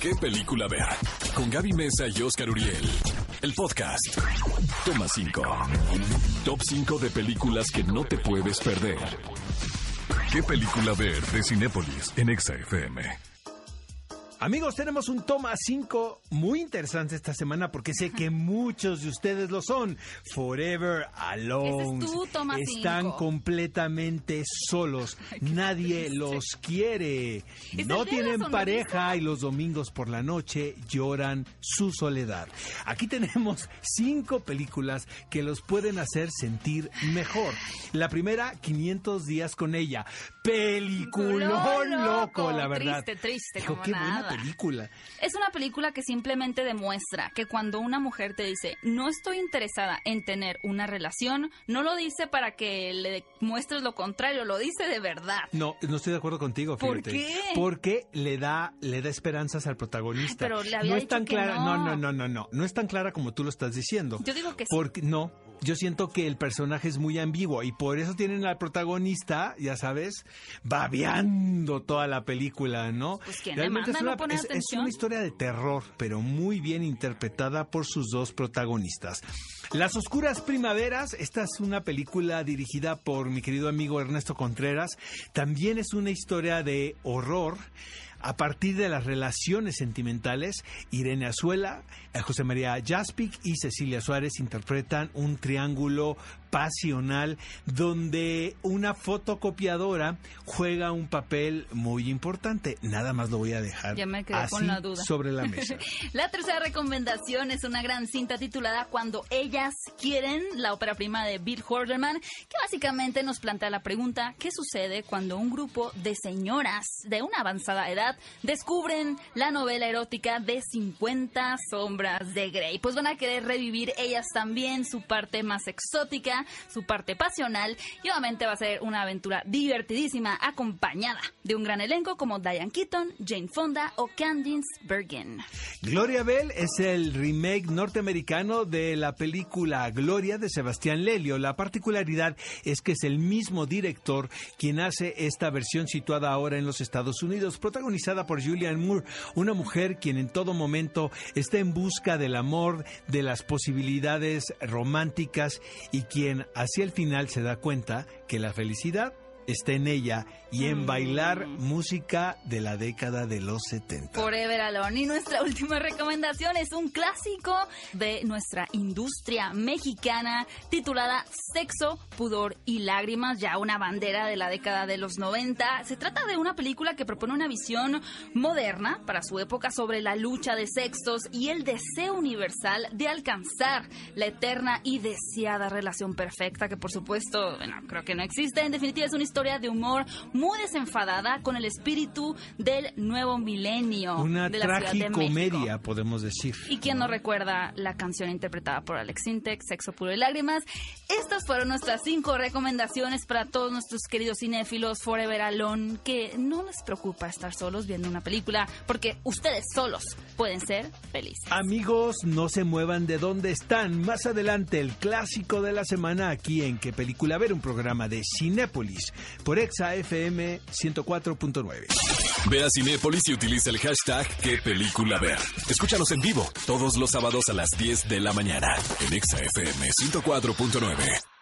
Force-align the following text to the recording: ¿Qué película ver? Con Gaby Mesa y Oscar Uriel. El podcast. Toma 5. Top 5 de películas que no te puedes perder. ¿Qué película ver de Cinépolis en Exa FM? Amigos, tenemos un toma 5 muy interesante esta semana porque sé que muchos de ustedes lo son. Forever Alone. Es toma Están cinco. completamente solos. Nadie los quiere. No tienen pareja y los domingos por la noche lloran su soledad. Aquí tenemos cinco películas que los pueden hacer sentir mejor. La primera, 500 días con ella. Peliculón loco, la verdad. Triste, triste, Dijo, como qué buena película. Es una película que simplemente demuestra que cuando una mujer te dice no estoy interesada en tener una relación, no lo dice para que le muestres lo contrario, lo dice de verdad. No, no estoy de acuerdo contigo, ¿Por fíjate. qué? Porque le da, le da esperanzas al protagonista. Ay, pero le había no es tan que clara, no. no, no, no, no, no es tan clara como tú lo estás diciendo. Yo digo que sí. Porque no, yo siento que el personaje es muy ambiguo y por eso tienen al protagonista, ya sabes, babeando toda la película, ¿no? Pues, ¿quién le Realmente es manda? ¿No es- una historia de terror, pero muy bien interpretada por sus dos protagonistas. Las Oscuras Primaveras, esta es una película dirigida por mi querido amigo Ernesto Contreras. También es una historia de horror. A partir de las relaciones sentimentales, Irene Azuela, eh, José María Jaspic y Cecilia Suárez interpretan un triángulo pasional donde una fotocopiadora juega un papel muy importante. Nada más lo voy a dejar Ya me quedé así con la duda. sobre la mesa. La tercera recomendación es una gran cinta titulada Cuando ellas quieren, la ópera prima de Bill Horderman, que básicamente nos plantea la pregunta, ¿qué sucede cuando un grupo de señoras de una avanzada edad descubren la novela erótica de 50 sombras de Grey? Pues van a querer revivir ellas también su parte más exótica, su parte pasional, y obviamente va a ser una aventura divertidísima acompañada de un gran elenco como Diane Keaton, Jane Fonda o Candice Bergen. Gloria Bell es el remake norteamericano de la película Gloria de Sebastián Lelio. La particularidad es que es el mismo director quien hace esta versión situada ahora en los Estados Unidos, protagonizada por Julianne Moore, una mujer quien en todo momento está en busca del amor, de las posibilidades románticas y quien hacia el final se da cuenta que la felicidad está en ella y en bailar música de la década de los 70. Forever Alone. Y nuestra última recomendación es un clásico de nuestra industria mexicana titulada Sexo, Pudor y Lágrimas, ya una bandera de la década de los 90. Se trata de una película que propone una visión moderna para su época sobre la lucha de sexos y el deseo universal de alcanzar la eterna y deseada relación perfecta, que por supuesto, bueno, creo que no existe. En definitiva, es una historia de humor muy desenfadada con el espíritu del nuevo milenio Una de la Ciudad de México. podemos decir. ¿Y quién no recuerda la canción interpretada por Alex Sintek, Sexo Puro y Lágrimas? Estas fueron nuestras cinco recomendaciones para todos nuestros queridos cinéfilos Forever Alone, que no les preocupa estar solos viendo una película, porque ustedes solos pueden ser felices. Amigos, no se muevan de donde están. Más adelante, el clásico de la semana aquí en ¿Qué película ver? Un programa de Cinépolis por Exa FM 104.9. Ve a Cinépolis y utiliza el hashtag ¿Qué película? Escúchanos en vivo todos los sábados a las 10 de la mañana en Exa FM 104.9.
¿Qué 0.00 0.14
película 0.20 0.68
ver? 0.68 0.86
Con 1.34 1.50
Gaby 1.50 1.72
Mesa 1.72 2.06
y 2.08 2.22
Oscar 2.22 2.50
Uriel. 2.50 2.88
El 3.42 3.52
podcast. 3.54 4.18
Toma 4.84 5.06
5. 5.08 5.42
Top 6.44 6.60
5 6.62 6.98
de 6.98 7.10
películas 7.10 7.66
que 7.72 7.82
no 7.82 8.04
te 8.04 8.18
puedes 8.18 8.58
perder. 8.60 8.98
¿Qué 10.32 10.42
película 10.42 10.92
ver 10.94 11.20
de 11.22 11.42
Cinépolis 11.42 12.12
en 12.16 12.28
Exa 12.28 12.54
FM? 12.54 13.35
Amigos, 14.38 14.74
tenemos 14.74 15.08
un 15.08 15.22
toma 15.24 15.54
5 15.56 16.20
muy 16.30 16.60
interesante 16.60 17.16
esta 17.16 17.32
semana 17.32 17.72
porque 17.72 17.94
sé 17.94 18.10
que 18.10 18.28
muchos 18.30 19.00
de 19.00 19.08
ustedes 19.08 19.50
lo 19.50 19.62
son. 19.62 19.96
Forever 20.34 21.06
Alone. 21.14 22.04
Es 22.04 22.32
toma 22.32 22.58
Están 22.58 23.04
cinco. 23.04 23.16
completamente 23.16 24.42
solos. 24.68 25.16
Nadie 25.40 26.10
los 26.10 26.56
quiere. 26.60 27.44
No 27.86 28.04
tienen 28.04 28.40
pareja 28.50 29.16
y 29.16 29.22
los 29.22 29.40
domingos 29.40 29.90
por 29.90 30.08
la 30.08 30.22
noche 30.22 30.74
lloran 30.86 31.46
su 31.60 31.90
soledad. 31.90 32.46
Aquí 32.84 33.06
tenemos 33.08 33.70
cinco 33.80 34.40
películas 34.40 35.08
que 35.30 35.42
los 35.42 35.62
pueden 35.62 35.98
hacer 35.98 36.28
sentir 36.30 36.90
mejor. 37.14 37.54
La 37.92 38.10
primera, 38.10 38.52
500 38.60 39.24
días 39.24 39.56
con 39.56 39.74
ella. 39.74 40.04
Peliculón 40.42 41.90
loco, 42.04 42.52
la 42.52 42.68
verdad. 42.68 43.02
Triste, 43.02 43.16
triste, 43.16 43.60
Dijo, 43.60 43.72
como 43.74 43.82
qué 43.82 43.92
buena 43.92 44.25
película. 44.28 44.90
Es 45.20 45.34
una 45.34 45.50
película 45.50 45.92
que 45.92 46.02
simplemente 46.02 46.64
demuestra 46.64 47.30
que 47.34 47.46
cuando 47.46 47.80
una 47.80 47.98
mujer 48.00 48.34
te 48.34 48.44
dice 48.44 48.76
no 48.82 49.08
estoy 49.08 49.38
interesada 49.38 50.00
en 50.04 50.24
tener 50.24 50.58
una 50.62 50.86
relación, 50.86 51.50
no 51.66 51.82
lo 51.82 51.96
dice 51.96 52.26
para 52.26 52.52
que 52.52 52.92
le 52.92 53.24
muestres 53.40 53.82
lo 53.82 53.94
contrario, 53.94 54.44
lo 54.44 54.58
dice 54.58 54.86
de 54.88 55.00
verdad. 55.00 55.40
No, 55.52 55.76
no 55.88 55.96
estoy 55.96 56.12
de 56.12 56.18
acuerdo 56.18 56.38
contigo, 56.38 56.76
¿Por 56.76 56.98
fíjate. 56.98 57.10
qué? 57.12 57.40
Porque 57.54 58.06
le 58.12 58.38
da, 58.38 58.72
le 58.80 59.02
da 59.02 59.08
esperanzas 59.08 59.66
al 59.66 59.76
protagonista. 59.76 60.44
Ay, 60.44 60.50
pero 60.50 60.62
le 60.62 60.76
había 60.76 60.90
no 60.92 60.96
es 60.96 61.08
tan 61.08 61.24
que 61.24 61.34
clara, 61.34 61.56
no. 61.56 61.76
no, 61.78 61.96
no, 61.96 62.12
no, 62.12 62.28
no, 62.28 62.48
no 62.50 62.64
es 62.64 62.72
tan 62.74 62.86
clara 62.86 63.12
como 63.12 63.34
tú 63.34 63.44
lo 63.44 63.50
estás 63.50 63.74
diciendo. 63.74 64.18
Yo 64.24 64.34
digo 64.34 64.56
que 64.56 64.64
sí. 64.64 64.74
Porque 64.74 65.02
no, 65.02 65.32
yo 65.62 65.74
siento 65.76 66.08
que 66.08 66.26
el 66.26 66.36
personaje 66.36 66.88
es 66.88 66.98
muy 66.98 67.18
ambiguo 67.18 67.62
y 67.62 67.72
por 67.72 67.98
eso 67.98 68.14
tienen 68.14 68.44
al 68.46 68.58
protagonista, 68.58 69.54
ya 69.58 69.76
sabes, 69.76 70.24
babeando 70.64 71.82
toda 71.82 72.06
la 72.06 72.24
película, 72.24 72.92
¿no? 72.92 73.18
Pues, 73.24 73.40
¿quién 73.40 73.56
le 73.56 73.62
Realmente 73.62 73.90
es 73.90 74.02
manda? 74.02 74.26
¿No 74.26 74.34
es- 74.34 74.72
una 74.76 74.88
historia 74.88 75.20
de 75.20 75.30
terror, 75.30 75.82
pero 75.96 76.20
muy 76.20 76.60
bien 76.60 76.82
interpretada 76.82 77.70
por 77.70 77.86
sus 77.86 78.08
dos 78.10 78.32
protagonistas. 78.32 79.20
Las 79.72 79.96
Oscuras 79.96 80.40
Primaveras, 80.40 81.14
esta 81.14 81.42
es 81.42 81.58
una 81.60 81.82
película 81.82 82.44
dirigida 82.44 82.96
por 82.96 83.30
mi 83.30 83.42
querido 83.42 83.68
amigo 83.68 84.00
Ernesto 84.00 84.34
Contreras. 84.34 84.90
También 85.32 85.78
es 85.78 85.92
una 85.92 86.10
historia 86.10 86.62
de 86.62 86.96
horror. 87.02 87.56
A 88.26 88.36
partir 88.36 88.74
de 88.74 88.88
las 88.88 89.04
relaciones 89.04 89.76
sentimentales, 89.76 90.64
Irene 90.90 91.26
Azuela, 91.26 91.84
eh, 92.12 92.18
José 92.18 92.42
María 92.42 92.76
Jaspic 92.84 93.38
y 93.44 93.54
Cecilia 93.54 94.00
Suárez 94.00 94.40
interpretan 94.40 95.12
un 95.14 95.36
triángulo 95.36 96.16
pasional 96.56 97.36
donde 97.66 98.56
una 98.62 98.94
fotocopiadora 98.94 100.16
juega 100.46 100.90
un 100.90 101.06
papel 101.06 101.66
muy 101.70 102.08
importante. 102.08 102.78
Nada 102.80 103.12
más 103.12 103.28
lo 103.28 103.36
voy 103.36 103.52
a 103.52 103.60
dejar 103.60 103.94
Ya 103.94 104.06
me 104.06 104.24
quedé 104.24 104.38
así 104.38 104.54
con 104.54 104.66
la 104.66 104.80
duda. 104.80 105.04
sobre 105.04 105.32
la 105.32 105.44
mesa. 105.48 105.76
La 106.14 106.30
tercera 106.30 106.58
recomendación 106.60 107.50
es 107.50 107.62
una 107.64 107.82
gran 107.82 108.06
cinta 108.06 108.38
titulada 108.38 108.86
Cuando 108.86 109.26
ellas 109.28 109.74
quieren, 110.00 110.42
la 110.54 110.72
ópera 110.72 110.94
prima 110.94 111.26
de 111.26 111.36
Bill 111.36 111.62
Horderman, 111.68 112.20
que 112.20 112.56
básicamente 112.62 113.22
nos 113.22 113.38
plantea 113.38 113.68
la 113.68 113.82
pregunta, 113.82 114.34
¿qué 114.38 114.48
sucede 114.50 115.02
cuando 115.02 115.36
un 115.36 115.50
grupo 115.50 115.92
de 115.96 116.14
señoras 116.14 116.86
de 117.04 117.20
una 117.20 117.36
avanzada 117.40 117.90
edad 117.90 118.16
descubren 118.42 119.18
la 119.34 119.50
novela 119.50 119.88
erótica 119.88 120.40
de 120.40 120.62
50 120.62 121.56
sombras 121.70 122.32
de 122.32 122.48
Grey? 122.48 122.78
Pues 122.78 122.94
van 122.94 123.08
a 123.08 123.16
querer 123.16 123.44
revivir 123.44 123.92
ellas 123.98 124.24
también 124.32 124.86
su 124.86 125.02
parte 125.02 125.42
más 125.42 125.66
exótica, 125.66 126.45
su 126.68 126.84
parte 126.84 127.16
pasional, 127.16 127.76
y 128.02 128.10
obviamente 128.10 128.46
va 128.46 128.52
a 128.52 128.56
ser 128.56 128.82
una 128.82 129.02
aventura 129.02 129.42
divertidísima 129.46 130.38
acompañada 130.40 131.20
de 131.44 131.54
un 131.54 131.64
gran 131.64 131.80
elenco 131.80 132.16
como 132.16 132.38
Diane 132.38 132.70
Keaton, 132.70 133.14
Jane 133.24 133.48
Fonda 133.48 133.92
o 133.96 134.08
Candice 134.16 134.66
Bergen. 134.82 135.38
Gloria 135.82 136.22
Bell 136.22 136.50
es 136.56 136.78
el 136.78 137.14
remake 137.14 137.66
norteamericano 137.66 138.64
de 138.64 138.96
la 138.96 139.14
película 139.14 139.90
Gloria 139.90 140.38
de 140.38 140.48
Sebastián 140.48 141.04
Lelio. 141.04 141.38
La 141.38 141.56
particularidad 141.56 142.36
es 142.64 142.80
que 142.80 142.92
es 142.92 143.04
el 143.04 143.18
mismo 143.18 143.66
director 143.66 144.28
quien 144.58 144.80
hace 144.80 145.14
esta 145.16 145.50
versión 145.50 145.86
situada 145.88 146.30
ahora 146.30 146.58
en 146.58 146.66
los 146.66 146.80
Estados 146.80 147.22
Unidos, 147.22 147.58
protagonizada 147.58 148.26
por 148.26 148.42
Julianne 148.42 148.84
Moore, 148.84 149.06
una 149.34 149.54
mujer 149.54 149.98
quien 149.98 150.18
en 150.18 150.28
todo 150.28 150.54
momento 150.54 151.10
está 151.34 151.58
en 151.58 151.74
busca 151.74 152.18
del 152.18 152.36
amor, 152.36 152.84
de 153.08 153.22
las 153.22 153.42
posibilidades 153.42 154.44
románticas 154.60 155.60
y 155.92 156.02
quien 156.02 156.25
hacia 156.54 156.84
el 156.84 156.90
final 156.90 157.28
se 157.28 157.42
da 157.42 157.56
cuenta 157.56 158.06
que 158.26 158.38
la 158.38 158.52
felicidad 158.52 159.14
está 159.46 159.72
en 159.72 159.86
ella 159.86 160.26
y 160.50 160.66
en 160.66 160.86
bailar 160.86 161.46
música 161.46 162.38
de 162.44 162.60
la 162.60 162.76
década 162.76 163.26
de 163.26 163.40
los 163.40 163.62
70. 163.68 164.20
Forever 164.20 164.60
Alone. 164.60 165.00
Y 165.00 165.06
nuestra 165.06 165.42
última 165.44 165.78
recomendación 165.78 166.56
es 166.56 166.72
un 166.72 166.88
clásico 166.88 167.54
de 167.92 168.24
nuestra 168.24 168.66
industria 168.72 169.52
mexicana 169.52 170.46
titulada 170.70 171.24
Sexo, 171.52 171.98
Pudor 172.16 172.56
y 172.64 172.80
Lágrimas, 172.80 173.38
ya 173.38 173.58
una 173.58 173.78
bandera 173.78 174.26
de 174.26 174.36
la 174.36 174.48
década 174.48 174.86
de 174.86 174.98
los 174.98 175.18
90. 175.18 175.84
Se 175.84 175.96
trata 175.96 176.24
de 176.26 176.36
una 176.36 176.54
película 176.54 176.94
que 176.94 177.04
propone 177.04 177.34
una 177.34 177.48
visión 177.48 178.00
moderna 178.34 179.02
para 179.04 179.22
su 179.22 179.38
época 179.38 179.70
sobre 179.70 180.00
la 180.00 180.16
lucha 180.16 180.54
de 180.54 180.66
sexos 180.66 181.22
y 181.32 181.48
el 181.48 181.64
deseo 181.64 182.14
universal 182.14 182.88
de 182.92 183.08
alcanzar 183.08 183.88
la 184.14 184.26
eterna 184.26 184.80
y 184.84 185.00
deseada 185.00 185.68
relación 185.68 186.14
perfecta, 186.14 186.68
que 186.68 186.76
por 186.76 186.90
supuesto, 186.90 187.56
bueno, 187.56 187.76
creo 187.88 188.04
que 188.04 188.14
no 188.14 188.22
existe. 188.22 188.62
En 188.62 188.72
definitiva, 188.72 189.06
es 189.06 189.12
una 189.12 189.22
historia 189.22 189.35
de 189.36 189.68
humor 189.68 190.06
muy 190.32 190.58
desenfadada 190.58 191.42
con 191.42 191.56
el 191.56 191.66
espíritu 191.66 192.34
del 192.56 192.92
nuevo 192.96 193.36
milenio 193.36 194.16
Una 194.16 194.48
de 194.48 194.58
la 194.58 194.80
Ciudad 194.80 195.10
de 195.10 195.28
México. 195.28 195.82
podemos 195.82 196.22
decir. 196.22 196.54
¿Y 196.70 196.78
quién 196.78 196.96
no 196.96 197.06
recuerda 197.06 197.72
la 197.76 197.98
canción 197.98 198.30
interpretada 198.30 198.80
por 198.80 198.96
Alex 198.96 199.24
Sintek, 199.24 199.60
Sexo 199.62 199.92
Puro 199.92 200.12
y 200.12 200.16
Lágrimas? 200.16 200.64
Estas 201.08 201.46
fueron 201.46 201.68
nuestras 201.68 202.00
cinco 202.02 202.38
recomendaciones 202.38 203.26
para 203.26 203.44
todos 203.44 203.70
nuestros 203.70 204.00
queridos 204.08 204.38
cinéfilos 204.40 205.02
Forever 205.02 205.42
Alone, 205.42 205.98
que 206.02 206.34
no 206.38 206.62
les 206.62 206.82
preocupa 206.82 207.28
estar 207.28 207.52
solos 207.52 207.86
viendo 207.86 208.08
una 208.08 208.22
película, 208.22 208.66
porque 208.86 209.18
ustedes 209.22 209.66
solos 209.74 210.02
pueden 210.36 210.60
ser 210.60 210.90
felices. 211.12 211.44
Amigos, 211.50 212.16
no 212.24 212.48
se 212.48 212.64
muevan 212.64 213.06
de 213.06 213.18
donde 213.18 213.50
están. 213.50 214.00
Más 214.00 214.24
adelante, 214.24 214.80
el 214.80 214.92
clásico 214.92 215.60
de 215.60 215.72
la 215.72 215.84
semana 215.84 216.30
aquí 216.30 216.62
en 216.62 216.78
¿Qué 216.78 216.92
película 216.92 217.36
ver? 217.36 217.52
Un 217.52 217.60
programa 217.60 218.08
de 218.08 218.22
Cinépolis 218.24 219.12
por 219.44 219.58
Exa 219.58 219.94
FM 219.94 220.60
104.9. 220.70 221.86
Ve 222.48 222.64
a 222.64 222.68
Cinépolis 222.70 223.22
y 223.26 223.32
utiliza 223.32 223.70
el 223.70 223.78
hashtag 223.78 224.26
¿Qué 224.38 224.58
película? 224.58 225.20
Escúchanos 225.68 226.10
en 226.12 226.20
vivo 226.20 226.48
todos 226.66 226.96
los 226.96 227.10
sábados 227.10 227.48
a 227.48 227.52
las 227.52 227.70
10 227.78 228.08
de 228.08 228.20
la 228.20 228.32
mañana 228.32 228.68
en 229.00 229.12
Exa 229.12 229.38
FM 229.38 229.90
104.9. 230.02 231.35